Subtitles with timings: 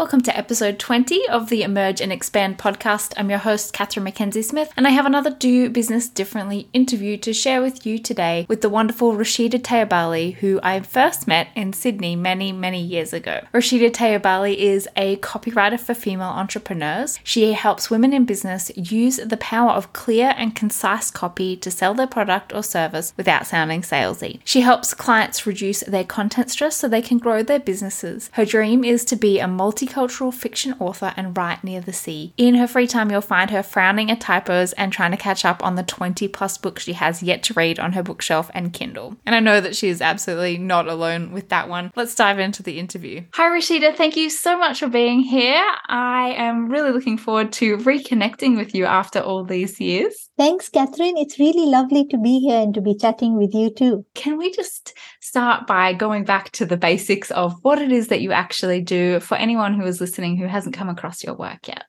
[0.00, 3.12] Welcome to episode 20 of the Emerge and Expand podcast.
[3.18, 7.34] I'm your host, Katherine Mackenzie Smith, and I have another Do Business Differently interview to
[7.34, 12.16] share with you today with the wonderful Rashida Tayabali, who I first met in Sydney
[12.16, 13.44] many, many years ago.
[13.52, 17.20] Rashida Tayabali is a copywriter for female entrepreneurs.
[17.22, 21.92] She helps women in business use the power of clear and concise copy to sell
[21.92, 24.40] their product or service without sounding salesy.
[24.46, 28.30] She helps clients reduce their content stress so they can grow their businesses.
[28.32, 32.32] Her dream is to be a multi multicultural fiction author and write near the sea.
[32.36, 35.64] In her free time, you'll find her frowning at typos and trying to catch up
[35.64, 39.16] on the 20 plus books she has yet to read on her bookshelf and Kindle.
[39.26, 41.92] And I know that she is absolutely not alone with that one.
[41.96, 43.24] Let's dive into the interview.
[43.34, 43.94] Hi, Rashida.
[43.96, 45.62] Thank you so much for being here.
[45.88, 50.29] I am really looking forward to reconnecting with you after all these years.
[50.40, 51.18] Thanks, Katherine.
[51.18, 54.06] It's really lovely to be here and to be chatting with you too.
[54.14, 58.22] Can we just start by going back to the basics of what it is that
[58.22, 61.84] you actually do for anyone who is listening who hasn't come across your work yet?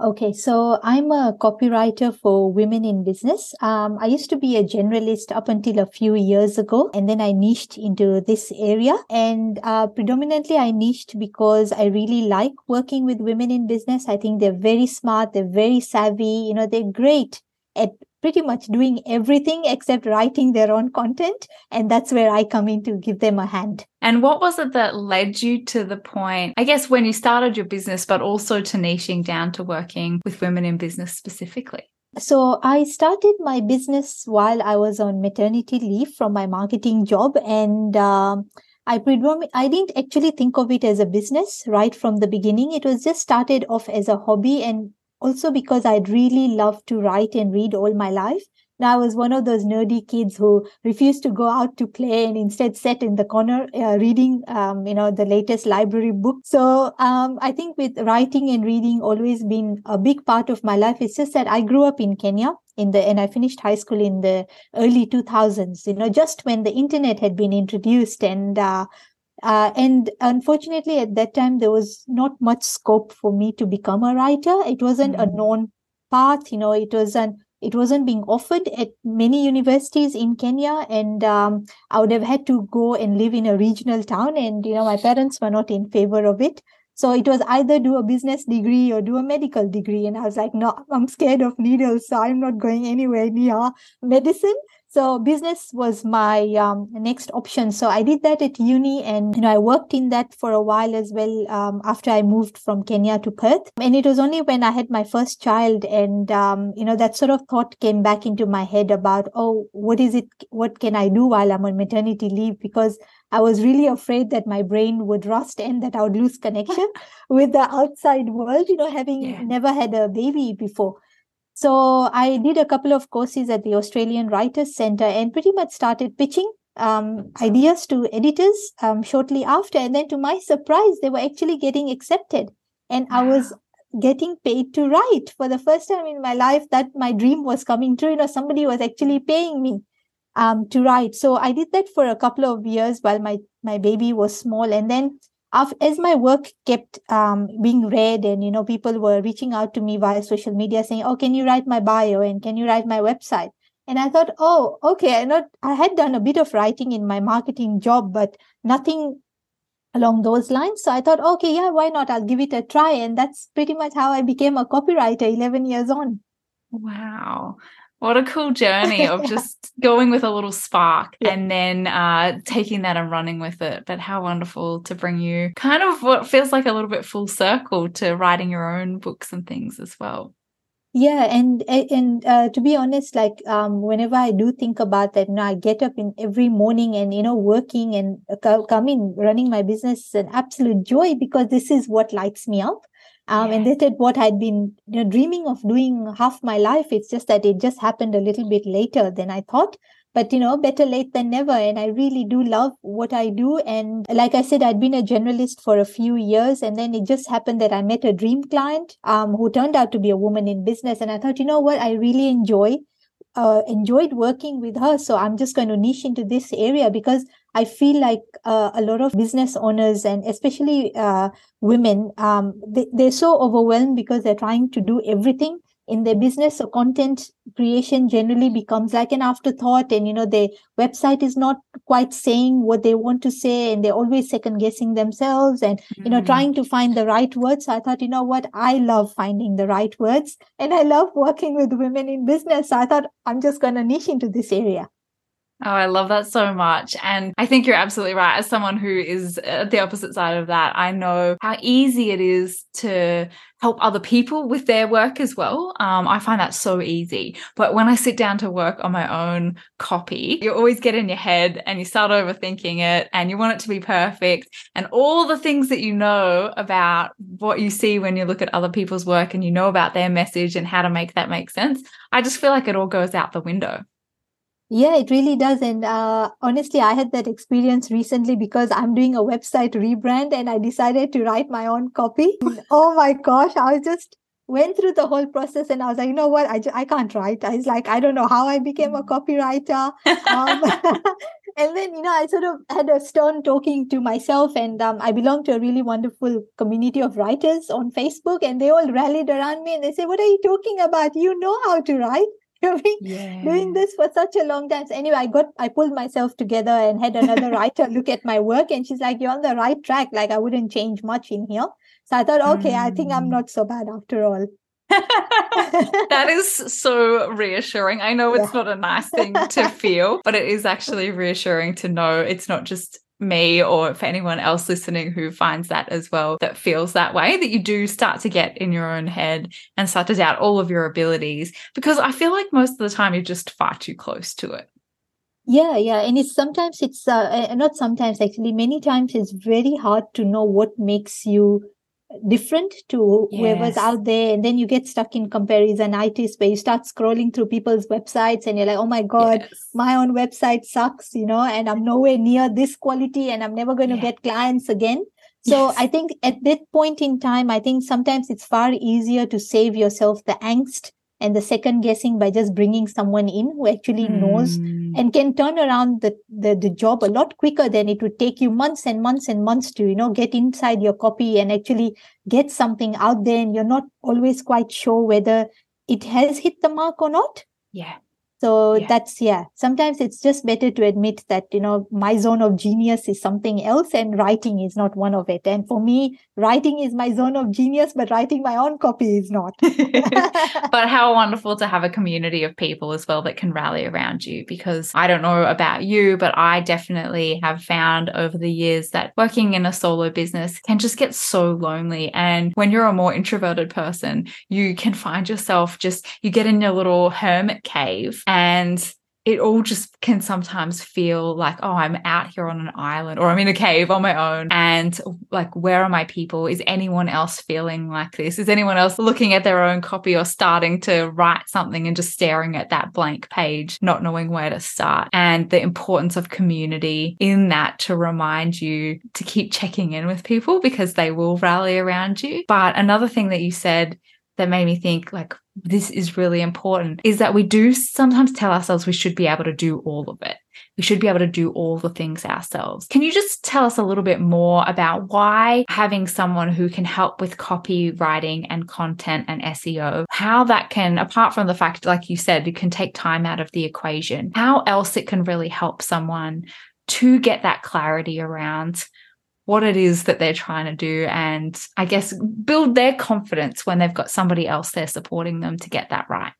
[0.00, 3.54] Okay, so I'm a copywriter for women in business.
[3.60, 7.20] Um, I used to be a generalist up until a few years ago, and then
[7.20, 8.96] I niched into this area.
[9.08, 14.08] And uh, predominantly, I niched because I really like working with women in business.
[14.08, 17.40] I think they're very smart, they're very savvy, you know, they're great
[17.76, 17.90] at
[18.22, 21.48] pretty much doing everything except writing their own content.
[21.70, 23.86] And that's where I come in to give them a hand.
[24.02, 27.56] And what was it that led you to the point, I guess, when you started
[27.56, 31.84] your business, but also to niching down to working with women in business specifically?
[32.18, 37.36] So I started my business while I was on maternity leave from my marketing job.
[37.46, 38.50] And um,
[38.86, 42.72] I predom- I didn't actually think of it as a business right from the beginning.
[42.72, 47.00] It was just started off as a hobby and also because I'd really loved to
[47.00, 48.42] write and read all my life.
[48.80, 52.24] Now I was one of those nerdy kids who refused to go out to play
[52.24, 56.36] and instead sat in the corner uh, reading, um, you know, the latest library book.
[56.44, 60.76] So um, I think with writing and reading always been a big part of my
[60.76, 60.96] life.
[61.00, 64.00] It's just that I grew up in Kenya in the and I finished high school
[64.00, 65.86] in the early 2000s.
[65.86, 68.86] You know, just when the internet had been introduced and uh,
[69.42, 74.02] uh, and unfortunately, at that time, there was not much scope for me to become
[74.02, 74.56] a writer.
[74.66, 75.30] It wasn't mm-hmm.
[75.30, 75.72] a known
[76.10, 76.52] path.
[76.52, 81.66] You know, it wasn't it wasn't being offered at many universities in Kenya, and um,
[81.90, 84.36] I would have had to go and live in a regional town.
[84.36, 86.62] And you know, my parents were not in favor of it.
[86.94, 90.06] So it was either do a business degree or do a medical degree.
[90.06, 93.70] And I was like, no, I'm scared of needles, so I'm not going anywhere near
[94.02, 94.56] medicine.
[94.92, 97.70] So business was my um, next option.
[97.70, 100.60] So I did that at uni, and you know I worked in that for a
[100.60, 101.48] while as well.
[101.48, 104.90] Um, after I moved from Kenya to Perth, and it was only when I had
[104.90, 108.64] my first child, and um, you know that sort of thought came back into my
[108.64, 110.26] head about, oh, what is it?
[110.50, 112.58] What can I do while I'm on maternity leave?
[112.58, 112.98] Because
[113.30, 116.88] I was really afraid that my brain would rust and that I would lose connection
[117.28, 118.68] with the outside world.
[118.68, 119.42] You know, having yeah.
[119.42, 120.96] never had a baby before.
[121.60, 125.72] So I did a couple of courses at the Australian Writers Centre and pretty much
[125.72, 129.76] started pitching um, ideas to editors um, shortly after.
[129.76, 132.48] And then to my surprise, they were actually getting accepted.
[132.88, 133.20] And wow.
[133.20, 133.52] I was
[134.00, 137.62] getting paid to write for the first time in my life that my dream was
[137.62, 138.12] coming true.
[138.12, 139.82] You know, somebody was actually paying me
[140.36, 141.14] um, to write.
[141.14, 144.72] So I did that for a couple of years while my, my baby was small.
[144.72, 145.20] And then
[145.52, 149.80] as my work kept um, being read and you know people were reaching out to
[149.80, 152.86] me via social media saying oh can you write my bio and can you write
[152.86, 153.50] my website?
[153.86, 157.06] And i thought oh okay i not i had done a bit of writing in
[157.06, 159.20] my marketing job but nothing
[159.92, 160.82] along those lines.
[160.82, 162.10] So i thought okay yeah why not?
[162.10, 162.92] I'll give it a try.
[162.92, 166.20] And that's pretty much how i became a copywriter 11 years on.
[166.70, 167.56] Wow
[168.00, 171.30] what a cool journey of just going with a little spark yeah.
[171.30, 173.84] and then uh, taking that and running with it.
[173.86, 177.28] But how wonderful to bring you kind of what feels like a little bit full
[177.28, 180.34] circle to writing your own books and things as well.
[180.92, 185.28] Yeah, and and uh, to be honest, like um, whenever I do think about that,
[185.28, 189.14] you know, I get up in every morning and you know working and uh, coming
[189.16, 192.86] running my business is an absolute joy because this is what lights me up
[193.30, 193.56] um, yeah.
[193.56, 196.86] and that is what I'd been you know, dreaming of doing half my life.
[196.90, 199.76] It's just that it just happened a little bit later than I thought.
[200.12, 201.52] But you know, better late than never.
[201.52, 203.58] And I really do love what I do.
[203.58, 207.06] And like I said, I'd been a generalist for a few years, and then it
[207.06, 210.16] just happened that I met a dream client um, who turned out to be a
[210.16, 211.00] woman in business.
[211.00, 212.78] And I thought, you know what, I really enjoy
[213.36, 214.98] uh, enjoyed working with her.
[214.98, 217.24] So I'm just going to niche into this area because
[217.54, 221.30] I feel like uh, a lot of business owners and especially uh,
[221.60, 225.58] women, um, they, they're so overwhelmed because they're trying to do everything
[225.90, 230.46] in their business so content creation generally becomes like an afterthought and you know their
[230.78, 234.94] website is not quite saying what they want to say and they're always second guessing
[234.94, 236.04] themselves and mm.
[236.04, 236.26] you know mm.
[236.26, 239.56] trying to find the right words so i thought you know what i love finding
[239.56, 243.40] the right words and i love working with women in business so i thought i'm
[243.40, 244.88] just going to niche into this area
[245.62, 246.96] Oh, I love that so much.
[247.02, 248.38] And I think you're absolutely right.
[248.38, 252.20] As someone who is at the opposite side of that, I know how easy it
[252.20, 253.28] is to
[253.60, 255.74] help other people with their work as well.
[255.78, 257.36] Um, I find that so easy.
[257.56, 261.10] But when I sit down to work on my own copy, you always get in
[261.10, 264.48] your head and you start overthinking it and you want it to be perfect.
[264.74, 268.54] And all the things that you know about what you see when you look at
[268.54, 271.50] other people's work and you know about their message and how to make that make
[271.50, 273.84] sense, I just feel like it all goes out the window.
[274.72, 275.60] Yeah, it really does.
[275.62, 280.48] And uh, honestly, I had that experience recently because I'm doing a website rebrand and
[280.48, 282.38] I decided to write my own copy.
[282.70, 286.08] oh my gosh, I was just went through the whole process and I was like,
[286.08, 287.44] you know what, I, just, I can't write.
[287.44, 289.92] I was like, I don't know how I became a copywriter.
[290.30, 290.62] Um,
[291.56, 294.98] and then, you know, I sort of had a stern talking to myself and um,
[295.00, 299.30] I belong to a really wonderful community of writers on Facebook and they all rallied
[299.30, 301.16] around me and they say, what are you talking about?
[301.16, 302.28] You know how to write.
[303.00, 303.42] yeah.
[303.42, 304.86] doing this for such a long time.
[304.86, 308.40] So anyway, I got I pulled myself together and had another writer look at my
[308.40, 310.08] work, and she's like, "You're on the right track.
[310.12, 311.66] Like I wouldn't change much in here."
[312.04, 312.86] So I thought, okay, mm.
[312.86, 313.30] I think I'm mm.
[313.30, 314.46] not so bad after all.
[314.90, 318.00] that is so reassuring.
[318.00, 318.62] I know it's yeah.
[318.62, 322.64] not a nice thing to feel, but it is actually reassuring to know it's not
[322.64, 327.14] just me or for anyone else listening who finds that as well that feels that
[327.14, 330.38] way that you do start to get in your own head and start to doubt
[330.38, 333.74] all of your abilities because i feel like most of the time you're just far
[333.74, 334.68] too close to it.
[335.46, 340.04] Yeah yeah and it's sometimes it's uh, not sometimes actually many times it's very hard
[340.14, 341.62] to know what makes you
[342.26, 343.40] different to yes.
[343.40, 347.32] whoever's out there and then you get stuck in comparison comparisonitis where you start scrolling
[347.32, 349.68] through people's websites and you're like oh my god yes.
[349.74, 353.74] my own website sucks you know and i'm nowhere near this quality and i'm never
[353.74, 354.02] going to yeah.
[354.02, 355.04] get clients again
[355.42, 355.76] so yes.
[355.78, 359.76] i think at that point in time i think sometimes it's far easier to save
[359.76, 360.90] yourself the angst
[361.20, 364.20] and the second guessing by just bringing someone in who actually mm.
[364.20, 364.92] knows hmm.
[364.96, 368.40] and can turn around the, the, the job a lot quicker than it would take
[368.40, 371.94] you months and months and months to you know get inside your copy and actually
[372.28, 375.46] get something out there and you're not always quite sure whether
[375.88, 377.96] it has hit the mark or not yeah
[378.40, 378.86] so yeah.
[378.86, 383.08] that's yeah sometimes it's just better to admit that you know my zone of genius
[383.08, 385.46] is something else and writing is not one of it.
[385.46, 389.30] And for me writing is my zone of genius but writing my own copy is
[389.30, 389.54] not.
[390.70, 394.24] But how wonderful to have a community of people as well that can rally around
[394.24, 398.90] you because i don't know about you but i definitely have found over the years
[398.90, 402.12] that working in a solo business can just get so lonely.
[402.14, 406.60] And when you're a more introverted person you can find yourself just you get in
[406.60, 408.94] your little hermit cave and
[409.24, 413.28] it all just can sometimes feel like, oh, I'm out here on an island or
[413.28, 414.48] I'm in a cave on my own.
[414.52, 414.98] And
[415.32, 416.46] like, where are my people?
[416.46, 418.38] Is anyone else feeling like this?
[418.38, 422.12] Is anyone else looking at their own copy or starting to write something and just
[422.12, 425.08] staring at that blank page, not knowing where to start?
[425.12, 430.22] And the importance of community in that to remind you to keep checking in with
[430.22, 432.44] people because they will rally around you.
[432.46, 433.98] But another thing that you said
[434.40, 438.52] that made me think like this is really important is that we do sometimes tell
[438.52, 440.38] ourselves we should be able to do all of it.
[440.78, 442.86] We should be able to do all the things ourselves.
[442.86, 446.86] Can you just tell us a little bit more about why having someone who can
[446.86, 452.08] help with copywriting and content and SEO, how that can, apart from the fact, like
[452.08, 455.48] you said, it can take time out of the equation, how else it can really
[455.48, 456.46] help someone
[456.88, 458.86] to get that clarity around
[459.50, 462.14] what it is that they're trying to do and I guess
[462.44, 466.32] build their confidence when they've got somebody else there supporting them to get that right.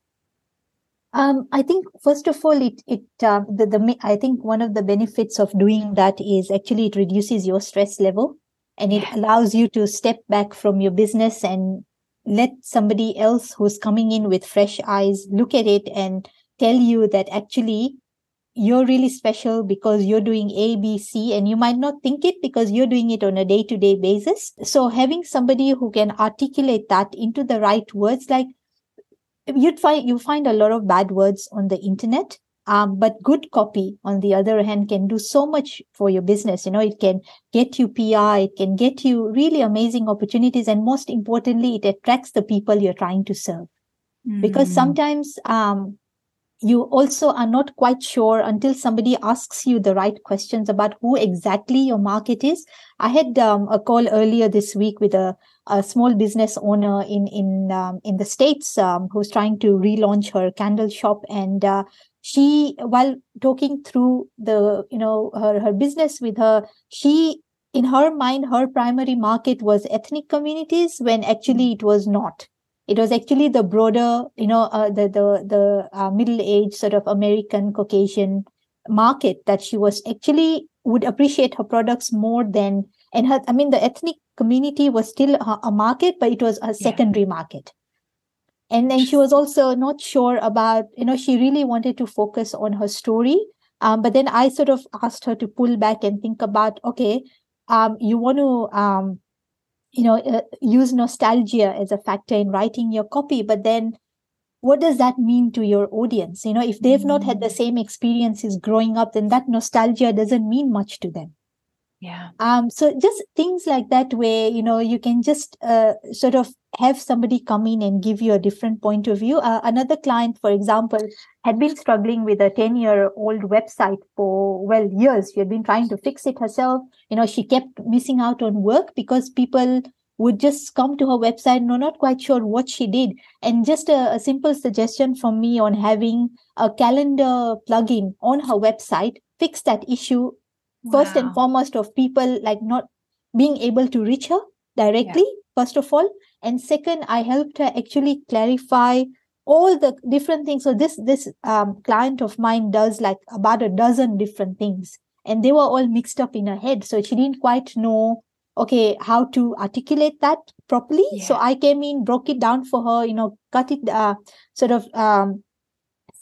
[1.12, 4.74] Um, I think first of all, it it uh, the the I think one of
[4.74, 8.36] the benefits of doing that is actually it reduces your stress level,
[8.78, 11.84] and it allows you to step back from your business and
[12.24, 16.28] let somebody else who's coming in with fresh eyes look at it and
[16.60, 17.96] tell you that actually
[18.54, 22.36] you're really special because you're doing A, B, C, and you might not think it
[22.42, 24.52] because you're doing it on a day to day basis.
[24.64, 28.48] So having somebody who can articulate that into the right words, like
[29.46, 32.38] you'd find, you find a lot of bad words on the internet.
[32.66, 36.66] Um, but good copy, on the other hand, can do so much for your business.
[36.66, 37.20] You know, it can
[37.52, 40.68] get you PR, it can get you really amazing opportunities.
[40.68, 43.66] And most importantly, it attracts the people you're trying to serve.
[44.28, 44.42] Mm.
[44.42, 45.98] Because sometimes, um,
[46.62, 51.16] you also are not quite sure until somebody asks you the right questions about who
[51.16, 52.66] exactly your market is.
[52.98, 55.36] I had um, a call earlier this week with a,
[55.66, 60.32] a small business owner in in um, in the states um, who's trying to relaunch
[60.32, 61.84] her candle shop, and uh,
[62.20, 67.40] she, while talking through the you know her her business with her, she
[67.72, 72.48] in her mind her primary market was ethnic communities when actually it was not
[72.90, 76.92] it was actually the broader, you know, uh, the the the uh, middle age sort
[76.92, 78.44] of American Caucasian
[78.88, 82.82] market that she was actually would appreciate her products more than
[83.14, 83.40] and her.
[83.46, 87.22] I mean, the ethnic community was still a, a market, but it was a secondary
[87.22, 87.34] yeah.
[87.36, 87.72] market.
[88.70, 92.54] And then she was also not sure about, you know, she really wanted to focus
[92.54, 93.38] on her story.
[93.80, 97.22] Um, but then I sort of asked her to pull back and think about, okay,
[97.68, 99.20] um, you want to um,
[99.92, 103.96] you know uh, use nostalgia as a factor in writing your copy but then
[104.60, 106.44] what does that mean to your audience?
[106.44, 107.56] You know if they've not had the mm.
[107.56, 111.34] same experiences growing up then that nostalgia doesn't mean much to them.
[112.00, 112.30] Yeah.
[112.38, 116.52] Um so just things like that where you know you can just uh, sort of
[116.78, 119.38] have somebody come in and give you a different point of view.
[119.38, 121.00] Uh, another client for example
[121.44, 125.32] had been struggling with a 10 year old website for well years.
[125.32, 126.82] She had been trying to fix it herself.
[127.08, 129.82] You know she kept missing out on work because people
[130.18, 133.12] would just come to her website no not quite sure what she did.
[133.42, 138.54] And just a, a simple suggestion from me on having a calendar plugin on her
[138.54, 140.30] website fix that issue
[140.92, 142.84] first and foremost of people like not
[143.36, 144.40] being able to reach her
[144.76, 145.62] directly yeah.
[145.62, 146.08] first of all
[146.42, 149.02] and second i helped her actually clarify
[149.50, 150.62] all the different things.
[150.64, 154.98] So this this um, client of mine does like about a dozen different things.
[155.26, 156.84] And they were all mixed up in her head.
[156.84, 158.22] So she didn't quite know
[158.56, 161.06] okay how to articulate that properly.
[161.12, 161.24] Yeah.
[161.24, 164.14] so i came in broke it down for her you know cut it uh,
[164.54, 165.44] sort of um,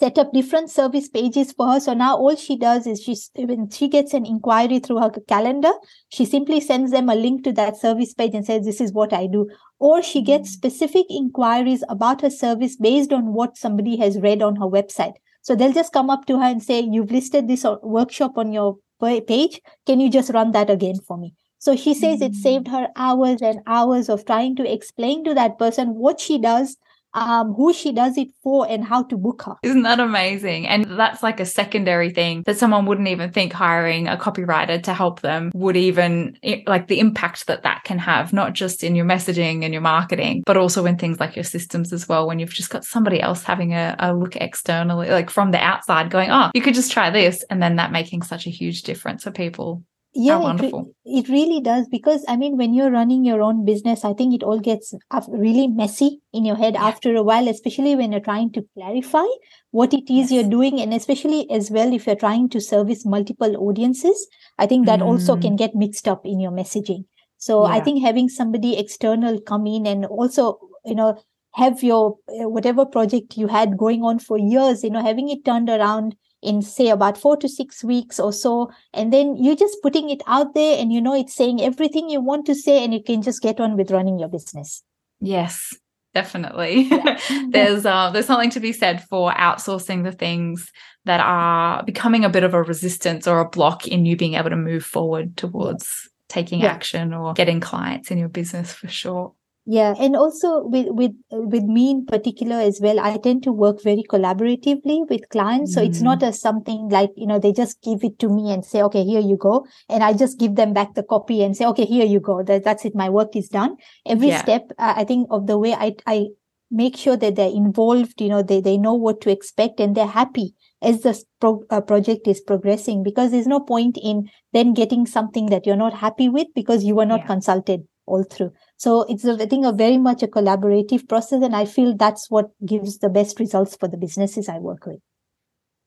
[0.01, 1.81] set up different service pages for her.
[1.81, 5.73] So now all she does is she when she gets an inquiry through her calendar,
[6.09, 9.13] she simply sends them a link to that service page and says, "This is what
[9.13, 10.53] I do." Or she gets mm.
[10.53, 15.15] specific inquiries about her service based on what somebody has read on her website.
[15.43, 18.77] So they'll just come up to her and say, "You've listed this workshop on your
[19.01, 19.61] page.
[19.87, 23.43] Can you just run that again for me?" So she says it saved her hours
[23.43, 26.77] and hours of trying to explain to that person what she does
[27.15, 29.55] um, who she does it for and how to book her.
[29.63, 30.67] Isn't that amazing?
[30.67, 34.95] And that's like a secondary thing that someone wouldn't even think hiring a copywriter to
[34.95, 36.37] help them would even
[36.67, 40.43] like the impact that that can have, not just in your messaging and your marketing,
[40.47, 42.27] but also in things like your systems as well.
[42.27, 46.11] When you've just got somebody else having a, a look externally, like from the outside,
[46.11, 47.45] going, oh, you could just try this.
[47.51, 49.83] And then that making such a huge difference for people
[50.15, 54.05] yeah it, re- it, really does because i mean when you're running your own business
[54.05, 54.95] i think it all gets
[55.29, 56.85] really messy in your head yeah.
[56.85, 59.27] after a while especially when you're trying to clarify
[59.71, 60.33] what it is yes.
[60.33, 64.27] you're doing and especially as well if you're trying to service multiple audiences
[64.59, 65.07] i think that mm.
[65.07, 67.05] also can get mixed up in your messaging
[67.37, 67.75] so yeah.
[67.75, 71.21] i think having somebody external come in and also you know
[71.55, 75.69] have your whatever project you had going on for years you know having it turned
[75.69, 80.09] around in say about four to six weeks or so and then you're just putting
[80.11, 83.03] it out there and you know it's saying everything you want to say and you
[83.03, 84.83] can just get on with running your business
[85.21, 85.75] yes
[86.15, 87.19] definitely yeah.
[87.51, 90.71] there's uh, there's something to be said for outsourcing the things
[91.05, 94.51] that are becoming a bit of a resistance or a block in you being able
[94.51, 96.67] to move forward towards taking yeah.
[96.67, 99.33] action or getting clients in your business for sure
[99.71, 103.83] yeah and also with with with me in particular as well i tend to work
[103.83, 105.75] very collaboratively with clients mm.
[105.75, 106.29] so it's not mm.
[106.29, 109.21] a something like you know they just give it to me and say okay here
[109.21, 112.19] you go and i just give them back the copy and say okay here you
[112.19, 114.41] go that, that's it my work is done every yeah.
[114.41, 116.27] step uh, i think of the way i i
[116.71, 120.07] make sure that they're involved you know they they know what to expect and they're
[120.07, 125.05] happy as the pro- uh, project is progressing because there's no point in then getting
[125.05, 127.27] something that you're not happy with because you were not yeah.
[127.27, 131.43] consulted all through so it's, a, I think, a very much a collaborative process.
[131.43, 135.01] And I feel that's what gives the best results for the businesses I work with.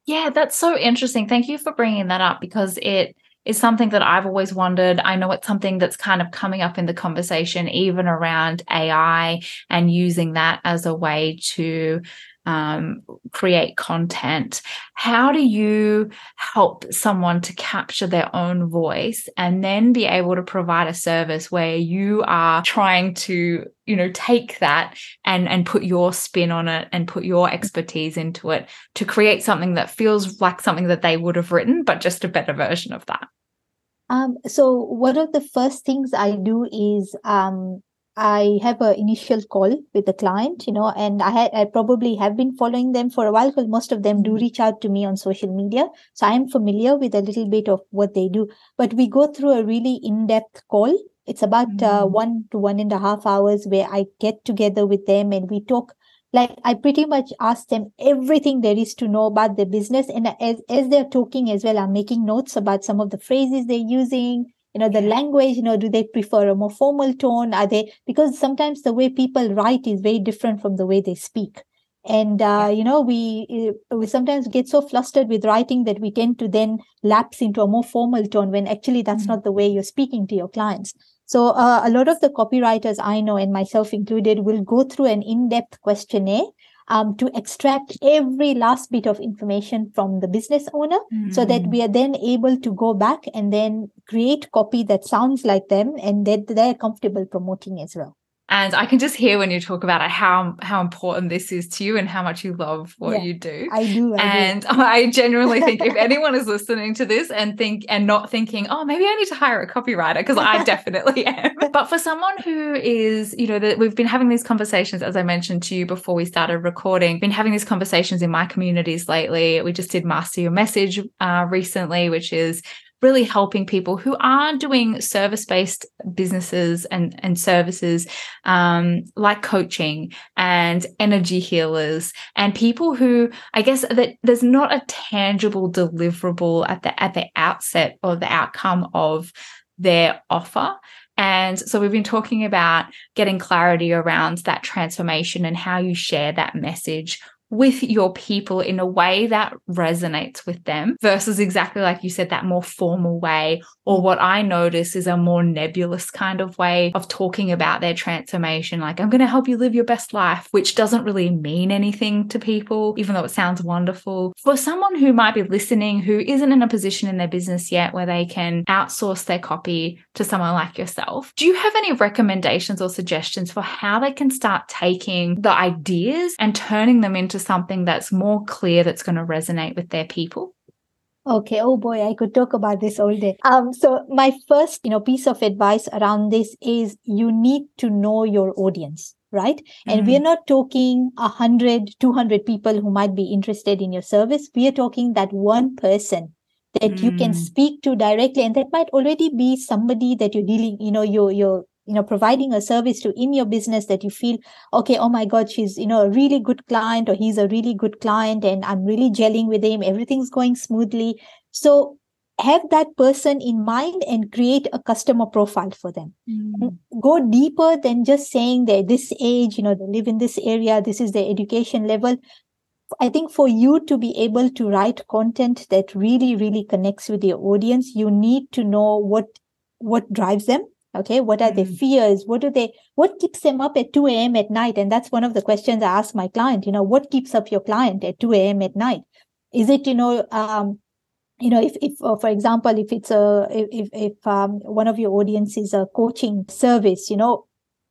[0.05, 1.27] Yeah, that's so interesting.
[1.27, 4.99] Thank you for bringing that up because it is something that I've always wondered.
[4.99, 9.41] I know it's something that's kind of coming up in the conversation, even around AI
[9.69, 12.01] and using that as a way to
[12.45, 14.61] um, create content.
[14.93, 20.43] How do you help someone to capture their own voice and then be able to
[20.43, 25.83] provide a service where you are trying to, you know, take that and and put
[25.83, 30.41] your spin on it and put your expertise into it to create something that feels
[30.41, 33.27] like something that they would have written, but just a better version of that?
[34.09, 37.81] Um, so one of the first things I do is um,
[38.17, 42.15] I have an initial call with the client, you know, and I had I probably
[42.15, 44.89] have been following them for a while because most of them do reach out to
[44.89, 45.87] me on social media.
[46.13, 48.49] So I am familiar with a little bit of what they do.
[48.77, 50.93] But we go through a really in-depth call.
[51.25, 52.03] It's about uh, mm-hmm.
[52.03, 55.49] uh, one to one and a half hours where I get together with them and
[55.49, 55.93] we talk
[56.33, 60.09] like I pretty much ask them everything there is to know about the business.
[60.09, 63.65] And as, as they're talking as well, I'm making notes about some of the phrases
[63.65, 67.53] they're using, you know, the language, you know, do they prefer a more formal tone?
[67.53, 71.15] Are they, because sometimes the way people write is very different from the way they
[71.15, 71.61] speak.
[72.07, 72.69] And, uh, yeah.
[72.69, 76.47] you know, we, uh, we sometimes get so flustered with writing that we tend to
[76.47, 79.33] then lapse into a more formal tone when actually that's mm-hmm.
[79.33, 80.93] not the way you're speaking to your clients.
[81.25, 85.05] So uh, a lot of the copywriters I know, and myself included, will go through
[85.05, 86.43] an in-depth questionnaire
[86.87, 91.33] um, to extract every last bit of information from the business owner mm.
[91.33, 91.69] so that hmm.
[91.69, 95.93] we are then able to go back and then create copy that sounds like them
[96.01, 98.17] and that they're comfortable promoting as well.
[98.51, 101.69] And I can just hear when you talk about it how how important this is
[101.69, 103.69] to you and how much you love what yeah, you do.
[103.71, 104.13] I do.
[104.13, 104.67] I and do.
[104.69, 108.83] I genuinely think if anyone is listening to this and think and not thinking, oh,
[108.83, 111.55] maybe I need to hire a copywriter because I definitely am.
[111.71, 115.23] But for someone who is, you know, that we've been having these conversations, as I
[115.23, 119.61] mentioned to you before we started recording, been having these conversations in my communities lately.
[119.61, 122.61] We just did Master Your Message uh, recently, which is
[123.01, 128.07] really helping people who are doing service based businesses and, and services
[128.45, 134.83] um, like coaching and energy healers and people who I guess that there's not a
[134.87, 139.31] tangible deliverable at the at the outset or the outcome of
[139.77, 140.75] their offer.
[141.17, 146.31] And so we've been talking about getting clarity around that transformation and how you share
[146.31, 147.19] that message
[147.51, 152.29] with your people in a way that resonates with them versus exactly like you said,
[152.29, 156.91] that more formal way, or what I notice is a more nebulous kind of way
[156.95, 158.79] of talking about their transformation.
[158.79, 162.29] Like, I'm going to help you live your best life, which doesn't really mean anything
[162.29, 164.33] to people, even though it sounds wonderful.
[164.41, 167.93] For someone who might be listening who isn't in a position in their business yet
[167.93, 172.81] where they can outsource their copy to someone like yourself, do you have any recommendations
[172.81, 177.85] or suggestions for how they can start taking the ideas and turning them into something
[177.85, 180.55] that's more clear that's going to resonate with their people?
[181.27, 181.59] Okay.
[181.61, 183.37] Oh boy, I could talk about this all day.
[183.43, 187.91] Um, so my first, you know, piece of advice around this is you need to
[187.91, 189.57] know your audience, right?
[189.57, 189.89] Mm-hmm.
[189.91, 194.01] And we're not talking a hundred, two hundred people who might be interested in your
[194.01, 194.49] service.
[194.55, 196.33] We are talking that one person
[196.79, 197.03] that mm.
[197.03, 197.35] you can mm.
[197.35, 198.43] speak to directly.
[198.43, 202.03] And that might already be somebody that you're dealing, you know, you're, you're you know
[202.03, 204.37] providing a service to in your business that you feel
[204.73, 207.73] okay oh my god she's you know a really good client or he's a really
[207.73, 211.21] good client and i'm really gelling with him everything's going smoothly.
[211.51, 211.97] So
[212.39, 216.13] have that person in mind and create a customer profile for them.
[216.27, 216.77] Mm.
[217.01, 220.81] go deeper than just saying they're this age you know they live in this area
[220.81, 222.17] this is their education level.
[222.99, 227.23] I think for you to be able to write content that really, really connects with
[227.23, 229.27] your audience, you need to know what
[229.77, 231.21] what drives them Okay.
[231.21, 231.77] What are their mm.
[231.77, 232.23] fears?
[232.25, 234.35] What do they, what keeps them up at 2 a.m.
[234.35, 234.77] at night?
[234.77, 237.51] And that's one of the questions I ask my client, you know, what keeps up
[237.51, 238.61] your client at 2 a.m.
[238.61, 239.01] at night?
[239.53, 240.79] Is it, you know, um,
[241.39, 244.99] you know, if, if uh, for example, if it's a, if, if um, one of
[244.99, 247.45] your audience is a coaching service, you know,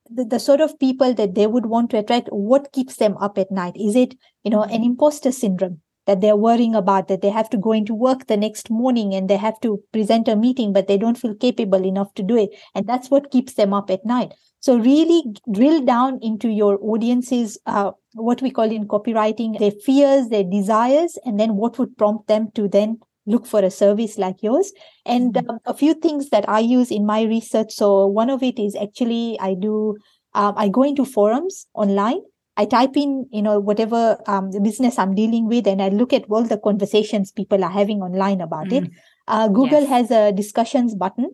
[0.09, 3.37] the, the sort of people that they would want to attract, what keeps them up
[3.37, 3.73] at night?
[3.75, 5.81] Is it, you know, an imposter syndrome?
[6.07, 9.29] That they're worrying about that they have to go into work the next morning and
[9.29, 12.49] they have to present a meeting but they don't feel capable enough to do it.
[12.73, 14.33] And that's what keeps them up at night.
[14.59, 20.29] So really drill down into your audience's uh, what we call in copywriting their fears
[20.29, 24.41] their desires and then what would prompt them to then look for a service like
[24.41, 24.73] yours.
[25.05, 25.49] And mm-hmm.
[25.49, 27.71] um, a few things that i use in my research.
[27.71, 29.97] So one of it is actually i do
[30.33, 32.21] um, i go into forums online
[32.57, 36.13] I type in, you know, whatever um, the business I'm dealing with, and I look
[36.13, 38.85] at all the conversations people are having online about mm.
[38.85, 38.91] it.
[39.27, 39.89] Uh, Google yes.
[39.89, 41.29] has a discussions button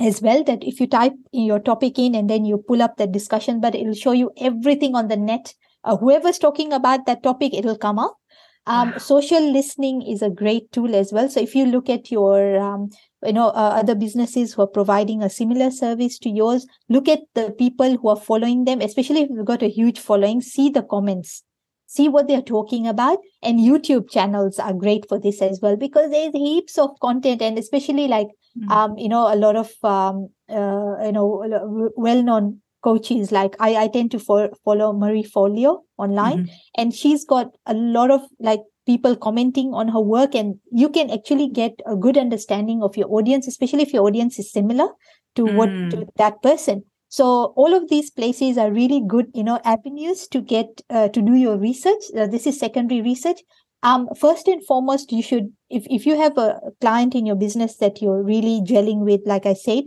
[0.00, 3.06] as well that if you type your topic in and then you pull up the
[3.06, 5.54] discussion, but it'll show you everything on the net.
[5.82, 8.16] Uh, whoever's talking about that topic, it'll come up.
[8.66, 11.28] Um, social listening is a great tool as well.
[11.28, 12.90] So if you look at your um,
[13.26, 17.20] you know uh, other businesses who are providing a similar service to yours look at
[17.34, 20.82] the people who are following them especially if you've got a huge following see the
[20.82, 21.42] comments
[21.86, 26.10] see what they're talking about and youtube channels are great for this as well because
[26.10, 28.70] there's heaps of content and especially like mm-hmm.
[28.72, 33.86] um you know a lot of um uh, you know well-known coaches like i i
[33.88, 36.54] tend to fo- follow Marie Forleo online mm-hmm.
[36.76, 41.10] and she's got a lot of like people commenting on her work and you can
[41.10, 44.88] actually get a good understanding of your audience especially if your audience is similar
[45.36, 45.54] to mm.
[45.54, 50.28] what to that person So all of these places are really good, you know, avenues
[50.28, 52.04] to get uh, to do your research.
[52.16, 53.40] Uh, this is secondary research.
[53.82, 57.78] Um, first and foremost, you should, if, if you have a client in your business
[57.78, 59.84] that you're really gelling with, like I said,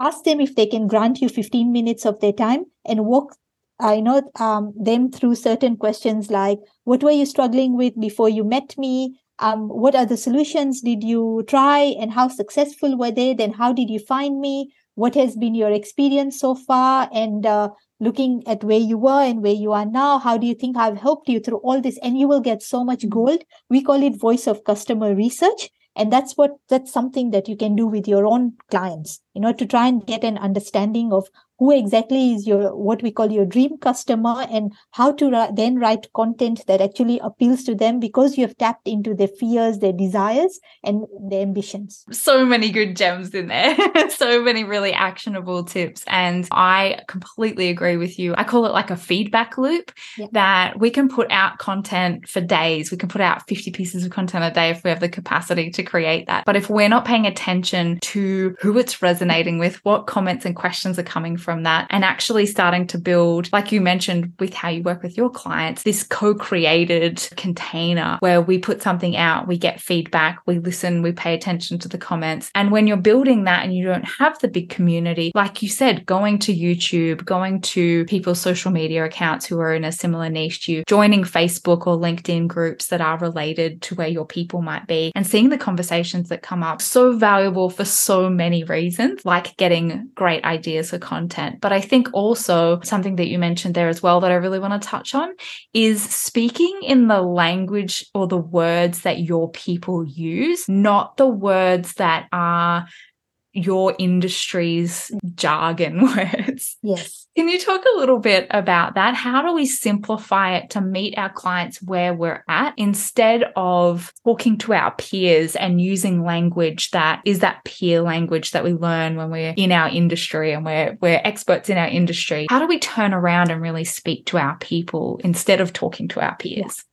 [0.00, 3.36] ask them if they can grant you 15 minutes of their time and walk
[3.78, 8.44] I know um, them through certain questions like what were you struggling with before you
[8.44, 9.20] met me?
[9.38, 13.34] Um, what other solutions did you try and how successful were they?
[13.34, 14.72] Then how did you find me?
[14.94, 17.10] What has been your experience so far?
[17.12, 17.68] And uh,
[18.00, 20.96] looking at where you were and where you are now, how do you think I've
[20.96, 21.98] helped you through all this?
[22.02, 23.42] And you will get so much gold.
[23.68, 27.74] We call it voice of customer research and that's what that's something that you can
[27.74, 31.28] do with your own clients you know to try and get an understanding of
[31.58, 35.76] who exactly is your what we call your dream customer and how to ra- then
[35.76, 39.92] write content that actually appeals to them because you have tapped into their fears their
[39.92, 42.04] desires and their ambitions.
[42.12, 43.76] So many good gems in there.
[44.16, 46.04] So many really actionable tips.
[46.06, 48.34] And i completely agree with you.
[48.36, 50.26] I call it like a feedback loop yeah.
[50.32, 52.90] that we can put out content for days.
[52.90, 55.70] We can put out 50 pieces of content a day if we have the capacity
[55.70, 56.44] to create that.
[56.44, 60.98] But if we're not paying attention to who it's resonating with what comments and questions
[60.98, 64.82] are coming from that and actually starting to build, like you mentioned with how you
[64.82, 69.80] work with your clients, this co created container where we put something out, we get
[69.80, 72.50] feedback, we listen, we pay attention to the comments.
[72.54, 76.06] And when you're building that and you don't have the big community, like you said,
[76.06, 80.66] going to YouTube, going to people's social media accounts who are in a similar niche
[80.66, 84.86] to you, joining Facebook or LinkedIn groups that are related to where your people might
[84.86, 89.56] be, and seeing the conversations that come up, so valuable for so many reasons, like
[89.56, 91.60] getting great ideas for content content.
[91.60, 94.80] But I think also something that you mentioned there as well that I really want
[94.80, 95.34] to touch on
[95.72, 101.94] is speaking in the language or the words that your people use, not the words
[101.94, 102.86] that are
[103.56, 106.76] your industry's jargon words.
[106.82, 107.26] Yes.
[107.36, 109.14] Can you talk a little bit about that?
[109.14, 114.56] How do we simplify it to meet our clients where we're at instead of talking
[114.58, 119.30] to our peers and using language that is that peer language that we learn when
[119.30, 122.46] we're in our industry and we're we're experts in our industry?
[122.48, 126.20] How do we turn around and really speak to our people instead of talking to
[126.20, 126.84] our peers?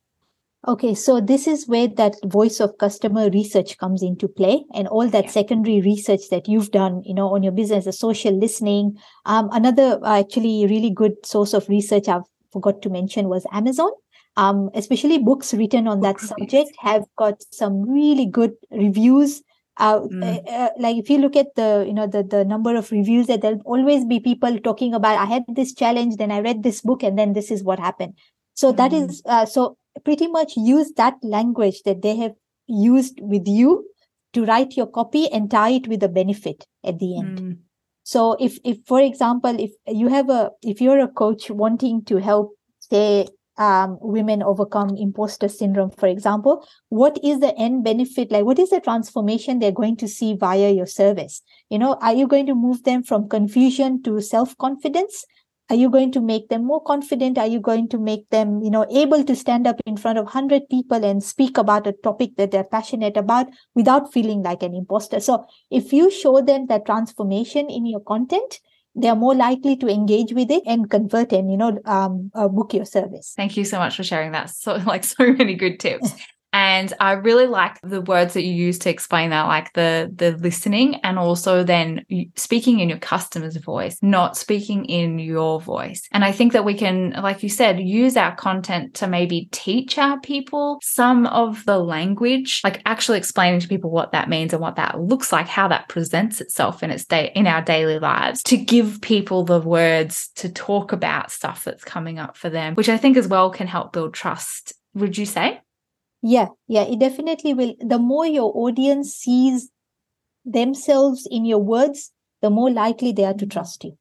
[0.66, 5.06] Okay, so this is where that voice of customer research comes into play and all
[5.08, 5.30] that yeah.
[5.30, 8.96] secondary research that you've done, you know, on your business, the social listening.
[9.26, 13.90] Um, another uh, actually really good source of research I forgot to mention was Amazon.
[14.36, 19.42] Um, especially books written on that subject have got some really good reviews.
[19.76, 20.50] Uh, mm.
[20.50, 23.42] uh, like if you look at the, you know, the, the number of reviews that
[23.42, 27.02] there'll always be people talking about, I had this challenge, then I read this book
[27.02, 28.14] and then this is what happened.
[28.54, 32.32] So that is, uh, so pretty much use that language that they have
[32.66, 33.88] used with you
[34.32, 37.38] to write your copy and tie it with a benefit at the end.
[37.38, 37.58] Mm.
[38.02, 42.16] So if, if, for example, if you have a, if you're a coach wanting to
[42.18, 48.32] help, say, um, women overcome imposter syndrome, for example, what is the end benefit?
[48.32, 51.40] Like, what is the transformation they're going to see via your service?
[51.70, 55.24] You know, are you going to move them from confusion to self confidence?
[55.70, 57.38] Are you going to make them more confident?
[57.38, 60.24] Are you going to make them you know able to stand up in front of
[60.24, 64.74] 100 people and speak about a topic that they're passionate about without feeling like an
[64.74, 65.20] imposter?
[65.20, 68.60] So if you show them that transformation in your content
[68.96, 72.72] they're more likely to engage with it and convert and you know um, uh, book
[72.72, 73.32] your service.
[73.36, 74.50] Thank you so much for sharing that.
[74.50, 76.12] So like so many good tips
[76.54, 80.36] And I really like the words that you use to explain that, like the the
[80.36, 86.02] listening and also then speaking in your customer's voice, not speaking in your voice.
[86.12, 89.98] And I think that we can, like you said, use our content to maybe teach
[89.98, 94.62] our people some of the language, like actually explaining to people what that means and
[94.62, 98.44] what that looks like, how that presents itself in its day in our daily lives,
[98.44, 102.88] to give people the words to talk about stuff that's coming up for them, which
[102.88, 104.72] I think as well can help build trust.
[104.94, 105.60] Would you say?
[106.26, 107.74] Yeah, yeah, it definitely will.
[107.80, 109.68] The more your audience sees
[110.46, 113.50] themselves in your words, the more likely they are to mm-hmm.
[113.50, 113.98] trust you.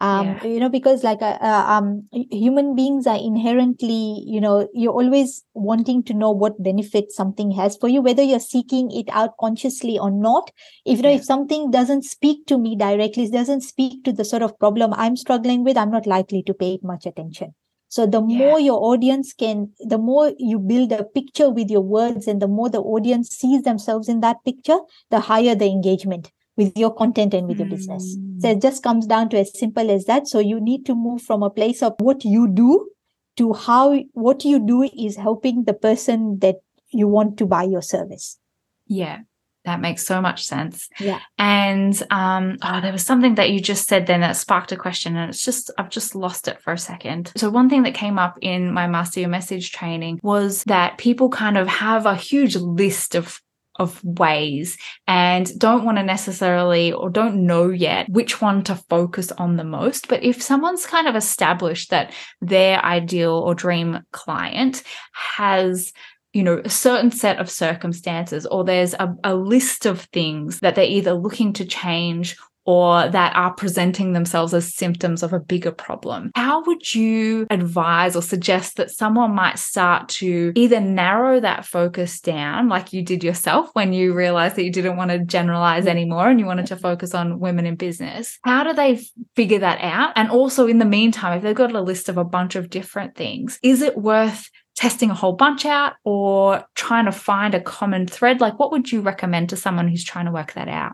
[0.00, 0.44] Um, yeah.
[0.44, 5.44] you know, because like uh, uh, um, human beings are inherently, you know, you're always
[5.52, 9.98] wanting to know what benefit something has for you, whether you're seeking it out consciously
[9.98, 10.50] or not.
[10.86, 11.16] If you know, yeah.
[11.16, 15.16] if something doesn't speak to me directly, doesn't speak to the sort of problem I'm
[15.16, 17.54] struggling with, I'm not likely to pay it much attention.
[17.88, 18.38] So the yeah.
[18.38, 22.48] more your audience can, the more you build a picture with your words and the
[22.48, 24.78] more the audience sees themselves in that picture,
[25.10, 27.60] the higher the engagement with your content and with mm.
[27.60, 28.16] your business.
[28.40, 30.26] So it just comes down to as simple as that.
[30.26, 32.90] So you need to move from a place of what you do
[33.36, 36.56] to how what you do is helping the person that
[36.90, 38.38] you want to buy your service.
[38.86, 39.20] Yeah
[39.66, 40.88] That makes so much sense.
[40.98, 41.20] Yeah.
[41.38, 45.16] And um, oh, there was something that you just said then that sparked a question,
[45.16, 47.32] and it's just I've just lost it for a second.
[47.36, 51.28] So one thing that came up in my master your message training was that people
[51.28, 53.42] kind of have a huge list of
[53.78, 59.30] of ways and don't want to necessarily or don't know yet which one to focus
[59.32, 60.08] on the most.
[60.08, 65.92] But if someone's kind of established that their ideal or dream client has
[66.36, 70.74] you know, a certain set of circumstances, or there's a, a list of things that
[70.74, 75.70] they're either looking to change or that are presenting themselves as symptoms of a bigger
[75.70, 76.30] problem.
[76.34, 82.20] How would you advise or suggest that someone might start to either narrow that focus
[82.20, 86.28] down, like you did yourself when you realized that you didn't want to generalize anymore
[86.28, 88.38] and you wanted to focus on women in business?
[88.44, 89.00] How do they
[89.36, 90.12] figure that out?
[90.16, 93.14] And also, in the meantime, if they've got a list of a bunch of different
[93.14, 98.06] things, is it worth testing a whole bunch out or trying to find a common
[98.06, 98.40] thread?
[98.40, 100.92] Like, what would you recommend to someone who's trying to work that out?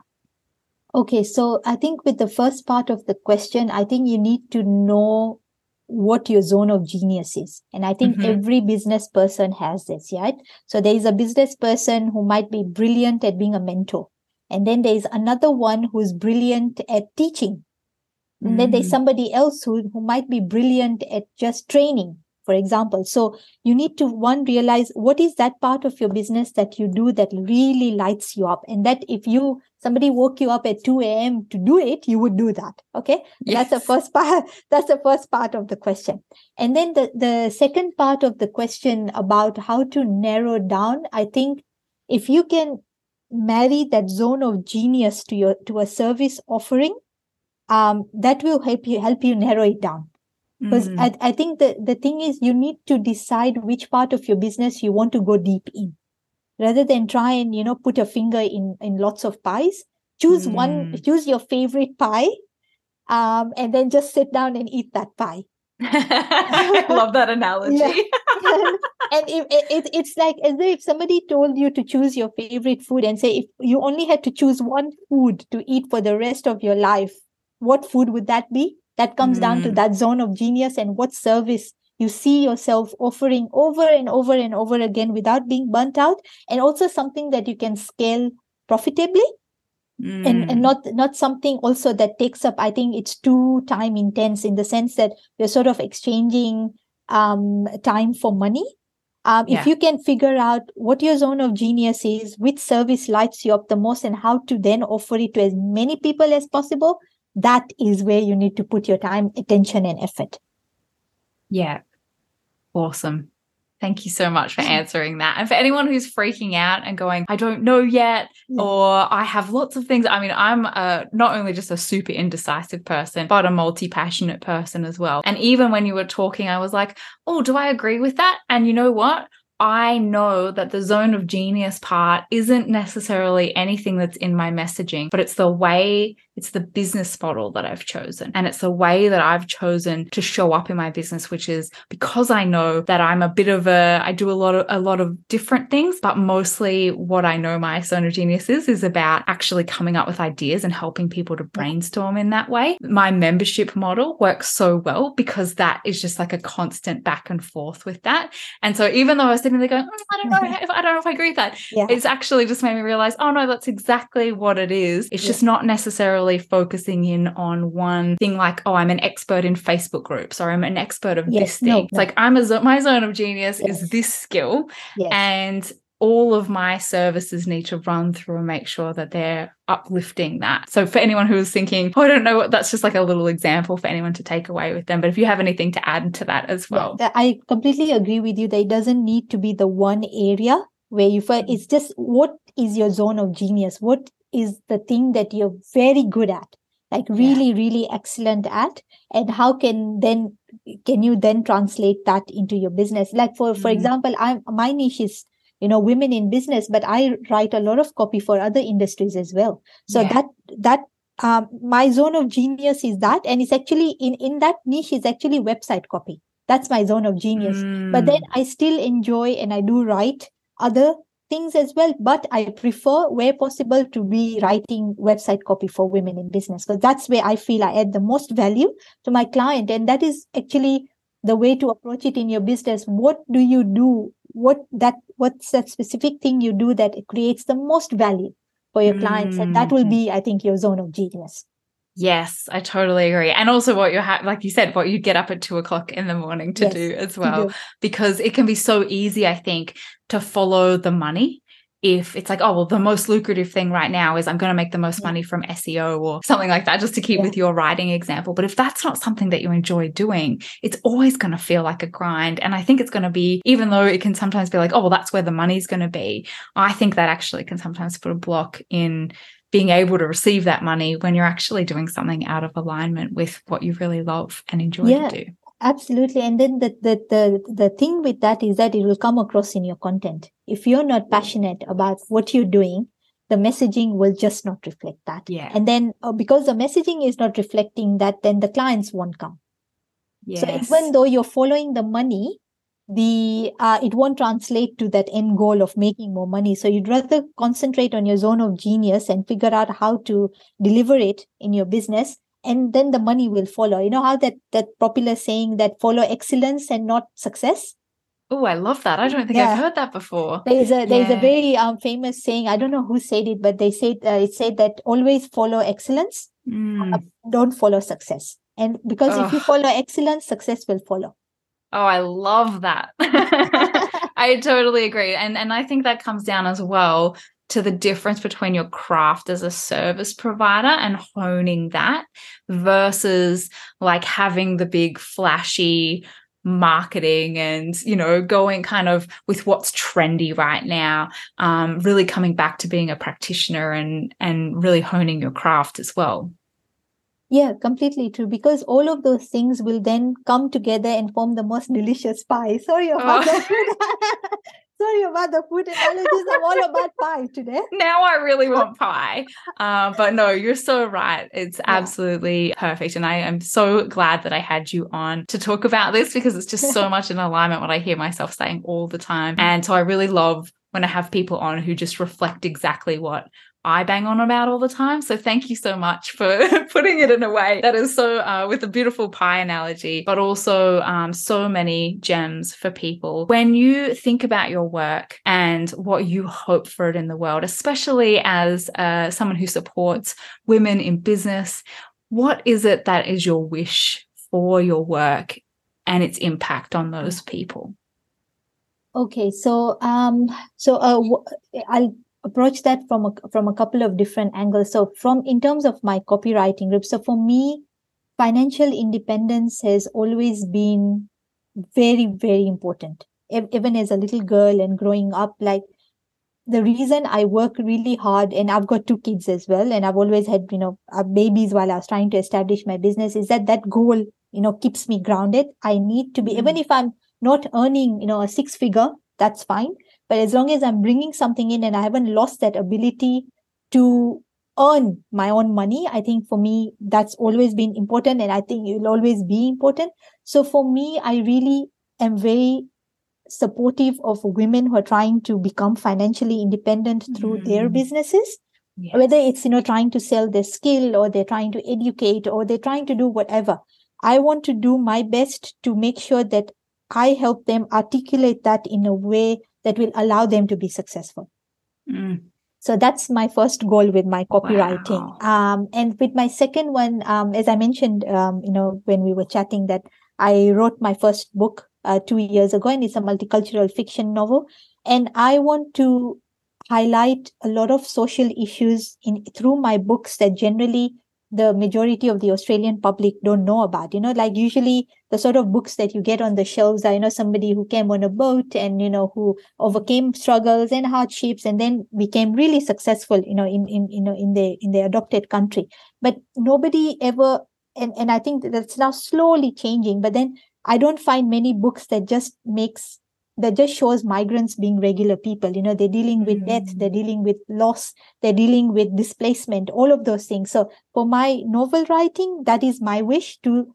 [0.95, 4.51] Okay, so I think with the first part of the question, I think you need
[4.53, 5.41] to know
[5.87, 7.63] what your zone of genius is.
[7.73, 8.31] And I think mm-hmm.
[8.31, 10.35] every business person has this, right?
[10.67, 14.09] So there is a business person who might be brilliant at being a mentor.
[14.49, 17.65] And then there is another one who's brilliant at teaching.
[18.41, 18.57] And mm-hmm.
[18.59, 18.91] then there's mm.
[18.91, 23.05] somebody else who, who might be brilliant at just training for example.
[23.05, 26.89] So you need to one realize what is that part of your business that you
[26.89, 28.63] do that really lights you up.
[28.69, 31.47] And that if you somebody woke you up at 2 a.m.
[31.51, 32.83] to do it, you would do that.
[32.95, 33.23] Okay.
[33.45, 33.71] Yes.
[33.71, 34.45] That's the first part.
[34.71, 36.23] That's the first part of the question.
[36.59, 41.27] And then the, the second part of the question about how to narrow down, I
[41.27, 41.65] think
[42.09, 42.83] if you can
[43.31, 46.95] marry that zone of genius to your to a service offering,
[47.69, 50.11] um, that will help you help you narrow it down
[50.63, 50.99] because mm.
[50.99, 54.37] I, I think the, the thing is you need to decide which part of your
[54.37, 55.97] business you want to go deep in
[56.59, 59.85] rather than try and you know put a finger in in lots of pies
[60.21, 60.53] choose mm.
[60.53, 62.29] one choose your favorite pie
[63.09, 65.43] um, and then just sit down and eat that pie
[65.85, 67.77] I love that analogy.
[68.43, 68.73] Yeah.
[69.13, 73.05] and if, it, it's like as if somebody told you to choose your favorite food
[73.05, 76.49] and say if you only had to choose one food to eat for the rest
[76.49, 77.13] of your life,
[77.61, 78.77] what food would that be?
[78.97, 79.41] That comes mm.
[79.41, 79.75] down to mm.
[79.75, 84.55] that zone of genius and what service you see yourself offering over and over and
[84.55, 88.31] over again without being burnt out, and also something that you can scale
[88.69, 89.25] profitably.
[90.01, 90.27] Mm.
[90.27, 90.63] And, and mm.
[90.63, 94.65] not not something also that takes up i think it's too time intense in the
[94.65, 96.73] sense that you're sort of exchanging
[97.11, 98.65] um, time for money
[99.27, 99.61] um, yeah.
[99.61, 103.53] if you can figure out what your zone of genius is which service lights you
[103.55, 106.99] up the most and how to then offer it to as many people as possible
[107.37, 110.39] that is where you need to put your time, attention, and effort.
[111.51, 111.81] Yeah.
[112.75, 113.31] Awesome.
[113.81, 115.39] Thank you so much for answering that.
[115.39, 118.63] And for anyone who's freaking out and going, I don't know yet, yeah.
[118.63, 120.07] or I have lots of things.
[120.07, 124.41] I mean, I'm a, not only just a super indecisive person, but a multi passionate
[124.41, 125.21] person as well.
[125.25, 128.39] And even when you were talking, I was like, oh, do I agree with that?
[128.49, 129.27] And you know what?
[129.59, 135.09] I know that the zone of genius part isn't necessarily anything that's in my messaging,
[135.11, 138.33] but it's the way, it's the business model that I've chosen.
[138.35, 141.71] And it's the way that I've chosen to show up in my business, which is
[141.89, 144.81] because I know that I'm a bit of a, I do a lot of, a
[144.81, 149.23] lot of different things, but mostly what I know my of genius is, is about
[149.27, 152.79] actually coming up with ideas and helping people to brainstorm in that way.
[152.81, 157.45] My membership model works so well because that is just like a constant back and
[157.45, 158.33] forth with that.
[158.63, 160.81] And so even though I was sitting there going, mm, I don't know if I
[160.81, 161.59] don't know if I agree with that.
[161.73, 161.87] Yeah.
[161.89, 165.09] It's actually just made me realize, oh no, that's exactly what it is.
[165.11, 165.29] It's yeah.
[165.29, 170.05] just not necessarily focusing in on one thing like, oh, I'm an expert in Facebook
[170.05, 171.69] groups or I'm an expert of yes, this thing.
[171.69, 173.83] No, it's like I'm a my zone of genius yes.
[173.83, 174.69] is this skill.
[174.97, 175.11] Yes.
[175.13, 180.41] And all of my services need to run through and make sure that they're uplifting
[180.41, 180.69] that.
[180.69, 183.03] So for anyone who is thinking, oh, I don't know what that's just like a
[183.03, 185.01] little example for anyone to take away with them.
[185.01, 186.97] But if you have anything to add to that as well.
[186.99, 190.61] Yeah, I completely agree with you that it doesn't need to be the one area
[190.89, 191.55] where you find mm.
[191.55, 193.79] it's just what is your zone of genius?
[193.79, 196.57] What is the thing that you're very good at?
[196.91, 197.55] Like really, yeah.
[197.55, 198.83] really excellent at,
[199.15, 200.37] and how can then
[200.85, 203.13] can you then translate that into your business?
[203.15, 203.73] Like for for mm.
[203.73, 205.25] example, I'm my niche is
[205.63, 209.15] you know women in business but i write a lot of copy for other industries
[209.15, 210.13] as well so yeah.
[210.13, 210.25] that
[210.59, 210.81] that
[211.23, 215.07] um, my zone of genius is that and it's actually in in that niche is
[215.07, 217.93] actually website copy that's my zone of genius mm.
[217.93, 220.95] but then i still enjoy and i do write other
[221.33, 226.19] things as well but i prefer where possible to be writing website copy for women
[226.25, 228.73] in business because that's where i feel i add the most value
[229.05, 230.75] to my client and that is actually
[231.25, 232.85] the way to approach it in your business.
[232.85, 234.13] What do you do?
[234.35, 238.33] What that what's that specific thing you do that creates the most value
[238.73, 239.91] for your clients and that will mm.
[239.91, 241.45] be i think your zone of genius
[241.95, 243.31] Yes, I totally agree.
[243.31, 245.93] And also what you have, like you said, what you get up at two o'clock
[245.93, 247.55] in the morning to Yes, do as well, do.
[247.81, 249.77] because it can be so easy, I think,
[250.09, 251.43] to follow the money.
[251.83, 254.55] If it's like, oh, well, the most lucrative thing right now is I'm going to
[254.55, 257.25] make the most money from SEO or something like that, just to keep Yeah.
[257.25, 258.35] with your writing example.
[258.35, 261.83] But if that's not something that you enjoy doing, it's always going to feel like
[261.83, 262.39] a grind.
[262.39, 264.81] And I think it's going to be, even though it can sometimes be like, oh,
[264.81, 268.13] well, that's where the money's going to be, I think that actually can sometimes put
[268.13, 269.13] a block in
[269.53, 273.41] being able to receive that money when you're actually doing something out of alignment with
[273.47, 275.09] what you really love and enjoy Yeah.
[275.11, 275.31] to do.
[275.61, 276.23] Absolutely.
[276.23, 279.55] And then the, the, the, the thing with that is that it will come across
[279.55, 280.31] in your content.
[280.49, 282.89] If you're not passionate about what you're doing,
[283.29, 285.23] the messaging will just not reflect that.
[285.29, 285.51] Yeah.
[285.55, 289.39] And then uh, because the messaging is not reflecting that, then the clients won't come.
[290.27, 290.41] yes.
[290.41, 292.39] So even though you're following the money,
[292.89, 296.55] the uh, it won't translate to that end goal of making more money.
[296.55, 300.97] So you'd rather concentrate on your zone of genius and figure out how to deliver
[300.97, 303.79] it in your business, and then the money will follow.
[303.79, 307.75] You know how that that popular saying that follow excellence and not success.
[308.35, 308.99] oh, I love that.
[308.99, 309.51] I don't think Yeah.
[309.53, 310.41] I've heard that before.
[310.47, 311.19] There is a there is Yeah.
[311.19, 312.49] a very um, famous saying.
[312.49, 315.59] I don't know who said it, but they said uh, it said that always follow
[315.73, 317.03] excellence, Mm.
[317.31, 318.37] don't follow success.
[318.57, 321.15] And because if you follow excellence, success will follow.
[321.73, 322.91] Oh, I love that.
[323.01, 325.15] I totally agree.
[325.15, 327.17] And and I think that comes down as well
[327.49, 332.07] to the difference between your craft as a service provider and honing that
[332.49, 336.07] versus like having the big flashy
[336.45, 341.09] marketing and you know going kind of with what's trendy right now
[341.39, 345.95] um really coming back to being a practitioner and and really honing your craft as
[345.95, 346.33] well
[347.33, 348.27] Yeah, completely true.
[348.27, 352.59] Because all of those things will then come together and form the most delicious pie.
[352.59, 353.35] Sorry about Oh.
[353.35, 353.67] the food.
[354.83, 356.27] Sorry about the food analogies.
[356.31, 357.61] I'm all about pie today.
[357.73, 359.25] now I really want pie.
[359.59, 361.31] Uh, but no, you're so right.
[361.33, 362.97] It's absolutely perfect.
[362.97, 366.37] And I am so glad that I had you on to talk about this because
[366.37, 369.37] it's just so much in alignment what I hear myself saying all the time.
[369.39, 373.29] And so I really love when I have people on who just reflect exactly what
[373.65, 375.03] I bang on about all the time.
[375.03, 378.47] So thank you so much for putting it in a way that is so uh,
[378.49, 383.27] with a beautiful pie analogy, but also um, so many gems for people.
[383.27, 387.45] When you think about your work and what you hope for it in the world,
[387.45, 391.63] especially as uh, someone who supports women in business,
[392.09, 395.39] what is it that is your wish for your work
[395.87, 397.77] and its impact on those people?
[398.95, 401.01] Okay, so um, so uh,
[401.69, 404.73] I'll approach that from a from a couple of different angles.
[404.73, 407.65] So from in terms of my copywriting group, so for me,
[408.19, 411.09] financial independence has always been
[411.75, 413.05] very very important.
[413.31, 415.63] Even as a little girl and growing up, like
[416.47, 419.97] the reason I work really hard, and I've got two kids as well, and I've
[419.97, 423.29] always had you know uh, babies while I was trying to establish my business, is
[423.29, 423.97] that that goal
[424.33, 425.47] you know keeps me grounded.
[425.63, 429.45] I need to be even if I'm not earning you know a six figure that's
[429.45, 429.75] fine
[430.13, 433.13] but as long as i'm bringing something in and i haven't lost that ability
[433.77, 433.85] to
[434.65, 434.89] earn
[435.21, 436.57] my own money i think for me
[436.97, 439.93] that's always been important and i think it will always be important
[440.33, 441.61] so for me i really
[442.09, 442.51] am very
[443.29, 447.73] supportive of women who are trying to become financially independent through their Mm.
[447.79, 448.39] businesses
[448.77, 448.97] Yes.
[449.01, 452.45] whether it's you know trying to sell their skill or they're trying to educate or
[452.45, 453.57] they're trying to do whatever
[454.03, 456.53] i want to do my best to make sure that
[456.91, 459.27] i help them articulate that in a way
[459.65, 461.29] that will allow them to be successful
[461.91, 462.21] Mm.
[462.61, 465.29] so that's my first goal with my copywriting Wow.
[465.31, 469.15] um, and with my second one um, as i mentioned um, you know when we
[469.15, 469.83] were chatting that
[470.19, 474.47] i wrote my first book uh, two years ago and it's a multicultural fiction novel
[474.87, 476.21] and i want to
[476.71, 480.95] highlight a lot of social issues in through my books that generally
[481.33, 483.95] the majority of the Australian public don't know about.
[483.95, 486.93] You know, like usually the sort of books that you get on the shelves are,
[486.93, 490.87] you know, somebody who came on a boat and, you know, who overcame struggles and
[490.87, 494.73] hardships and then became really successful, you know, in, in, you know, in the, in
[494.73, 495.69] the adopted country.
[496.03, 497.41] But nobody ever,
[497.77, 501.87] and, and I think that's now slowly changing, but then I don't find many books
[501.87, 503.01] that just makes
[503.39, 505.51] that just shows migrants being regular people.
[505.57, 506.79] You know, they're dealing with death, Mm.
[506.79, 510.51] they're dealing with loss, they're dealing with displacement, all of those things.
[510.51, 513.75] So for my novel writing, that is my wish to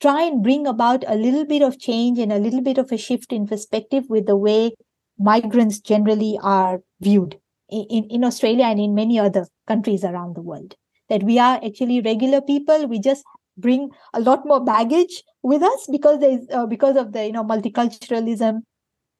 [0.00, 2.96] try and bring about a little bit of change and a little bit of a
[2.98, 4.72] shift in perspective with the way
[5.18, 10.42] migrants generally are viewed in, in, in Australia and in many other countries around the
[10.42, 10.74] world.
[11.08, 12.86] That we are actually regular people.
[12.86, 13.24] We just
[13.56, 17.44] bring a lot more baggage with us because there's uh, because of the you know
[17.44, 18.60] multiculturalism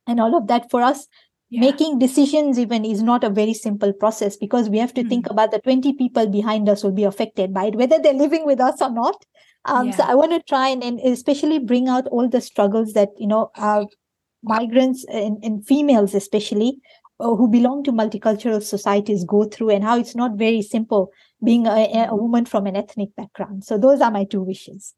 [0.07, 1.07] and all of that for us
[1.51, 1.61] yeah.
[1.61, 5.09] making decisions even is not a very simple process because we have to mm.
[5.09, 8.45] think about the 20 people behind us will be affected by it whether they're living
[8.45, 9.25] with us or not
[9.65, 9.97] um, yeah.
[9.97, 13.27] so i want to try and, and especially bring out all the struggles that you
[13.27, 13.85] know uh,
[14.43, 16.79] migrants and, and females especially
[17.19, 21.11] uh, who belong to multicultural societies go through and how it's not very simple
[21.45, 24.95] being a, a woman from an ethnic background so those are my two wishes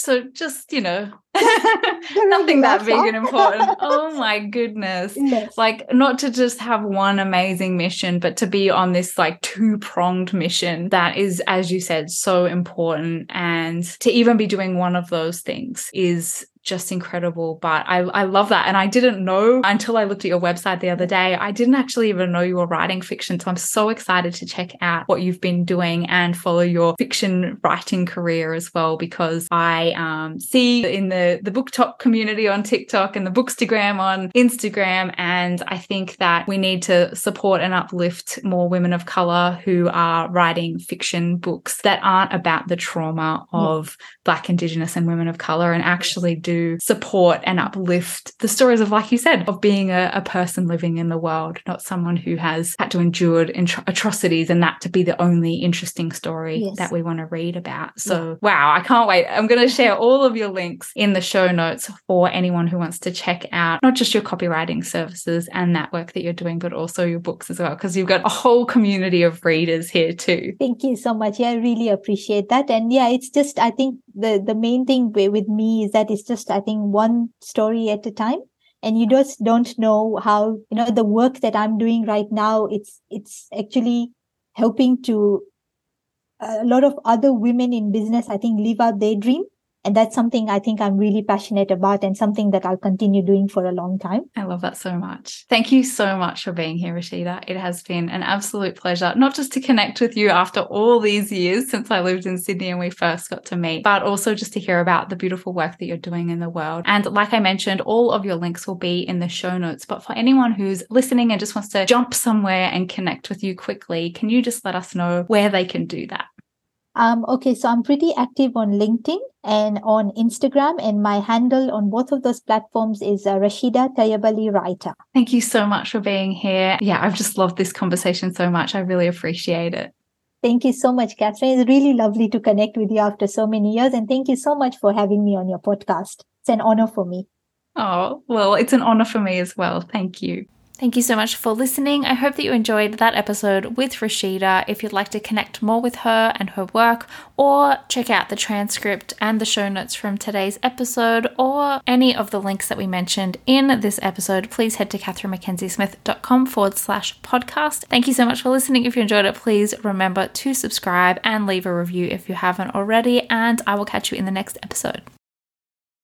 [0.00, 3.76] so just, you know, nothing that big and important.
[3.80, 5.14] oh my goodness.
[5.16, 5.56] Yes.
[5.56, 9.78] Like not to just have one amazing mission, but to be on this like two
[9.78, 13.30] pronged mission that is, as you said, so important.
[13.30, 17.58] And to even be doing one of those things is just incredible.
[17.60, 18.66] But I, I love that.
[18.66, 21.34] And I didn't know until I looked at your website the other day.
[21.34, 23.40] I didn't actually even know you were writing fiction.
[23.40, 27.58] So I'm so excited to check out what you've been doing and follow your fiction
[27.62, 33.16] writing career as well, because I um, see in the, the BookTok community on TikTok
[33.16, 35.14] and the Bookstagram on Instagram.
[35.16, 39.88] And I think that we need to support and uplift more women of color who
[39.92, 44.06] are writing fiction books that aren't about the trauma of yeah.
[44.24, 48.80] Black, Indigenous, and women of color and actually do to support and uplift the stories
[48.80, 52.16] of, like you said, of being a, a person living in the world, not someone
[52.16, 53.42] who has had to endure
[53.86, 56.76] atrocities and that to be the only interesting story yes.
[56.78, 57.98] that we want to read about.
[57.98, 58.36] So, yeah.
[58.42, 59.26] wow, I can't wait.
[59.26, 62.78] I'm going to share all of your links in the show notes for anyone who
[62.78, 66.58] wants to check out not just your copywriting services and that work that you're doing,
[66.58, 70.12] but also your books as well, because you've got a whole community of readers here
[70.12, 70.54] too.
[70.58, 71.38] Thank you so much.
[71.38, 72.70] Yeah, I really appreciate that.
[72.70, 76.22] And yeah, it's just, I think the, the main thing with me is that it's
[76.22, 78.40] just I think, one story at a time.
[78.82, 82.64] And you just don't know how, you know, the work that I'm doing right now,
[82.66, 84.12] it's, it's actually
[84.54, 85.42] helping to
[86.40, 89.44] a lot of other women in business, I think, live out their dream
[89.84, 93.48] and that's something I think I'm really passionate about and something that I'll continue doing
[93.48, 94.22] for a long time.
[94.36, 95.46] I love that so much.
[95.48, 97.44] Thank you so much for being here, Rashida.
[97.48, 101.32] It has been an absolute pleasure, not just to connect with you after all these
[101.32, 104.52] years since I lived in Sydney and we first got to meet, but also just
[104.52, 106.84] to hear about the beautiful work that you're doing in the world.
[106.86, 109.86] And like I mentioned, all of your links will be in the show notes.
[109.86, 113.56] But for anyone who's listening and just wants to jump somewhere and connect with you
[113.56, 116.26] quickly, can you just let us know where they can do that?
[116.96, 121.88] Um, okay, so I'm pretty active on LinkedIn and on Instagram, and my handle on
[121.88, 124.92] both of those platforms is uh, Rashida Tayabali Writer.
[125.14, 126.78] Thank you so much for being here.
[126.80, 128.74] Yeah, I've just loved this conversation so much.
[128.74, 129.92] I really appreciate it.
[130.42, 131.60] Thank you so much, Katherine.
[131.60, 134.54] It's really lovely to connect with you after so many years, and thank you so
[134.54, 136.24] much for having me on your podcast.
[136.40, 137.26] It's an honor for me.
[137.76, 139.80] Oh, well, it's an honor for me as well.
[139.80, 140.46] Thank you.
[140.80, 142.06] Thank you so much for listening.
[142.06, 144.64] I hope that you enjoyed that episode with Rashida.
[144.66, 147.06] If you'd like to connect more with her and her work,
[147.36, 152.30] or check out the transcript and the show notes from today's episode, or any of
[152.30, 157.84] the links that we mentioned in this episode, please head to katherinemackenziesmith.com forward slash podcast.
[157.88, 158.86] Thank you so much for listening.
[158.86, 162.74] If you enjoyed it, please remember to subscribe and leave a review if you haven't
[162.74, 165.02] already, and I will catch you in the next episode.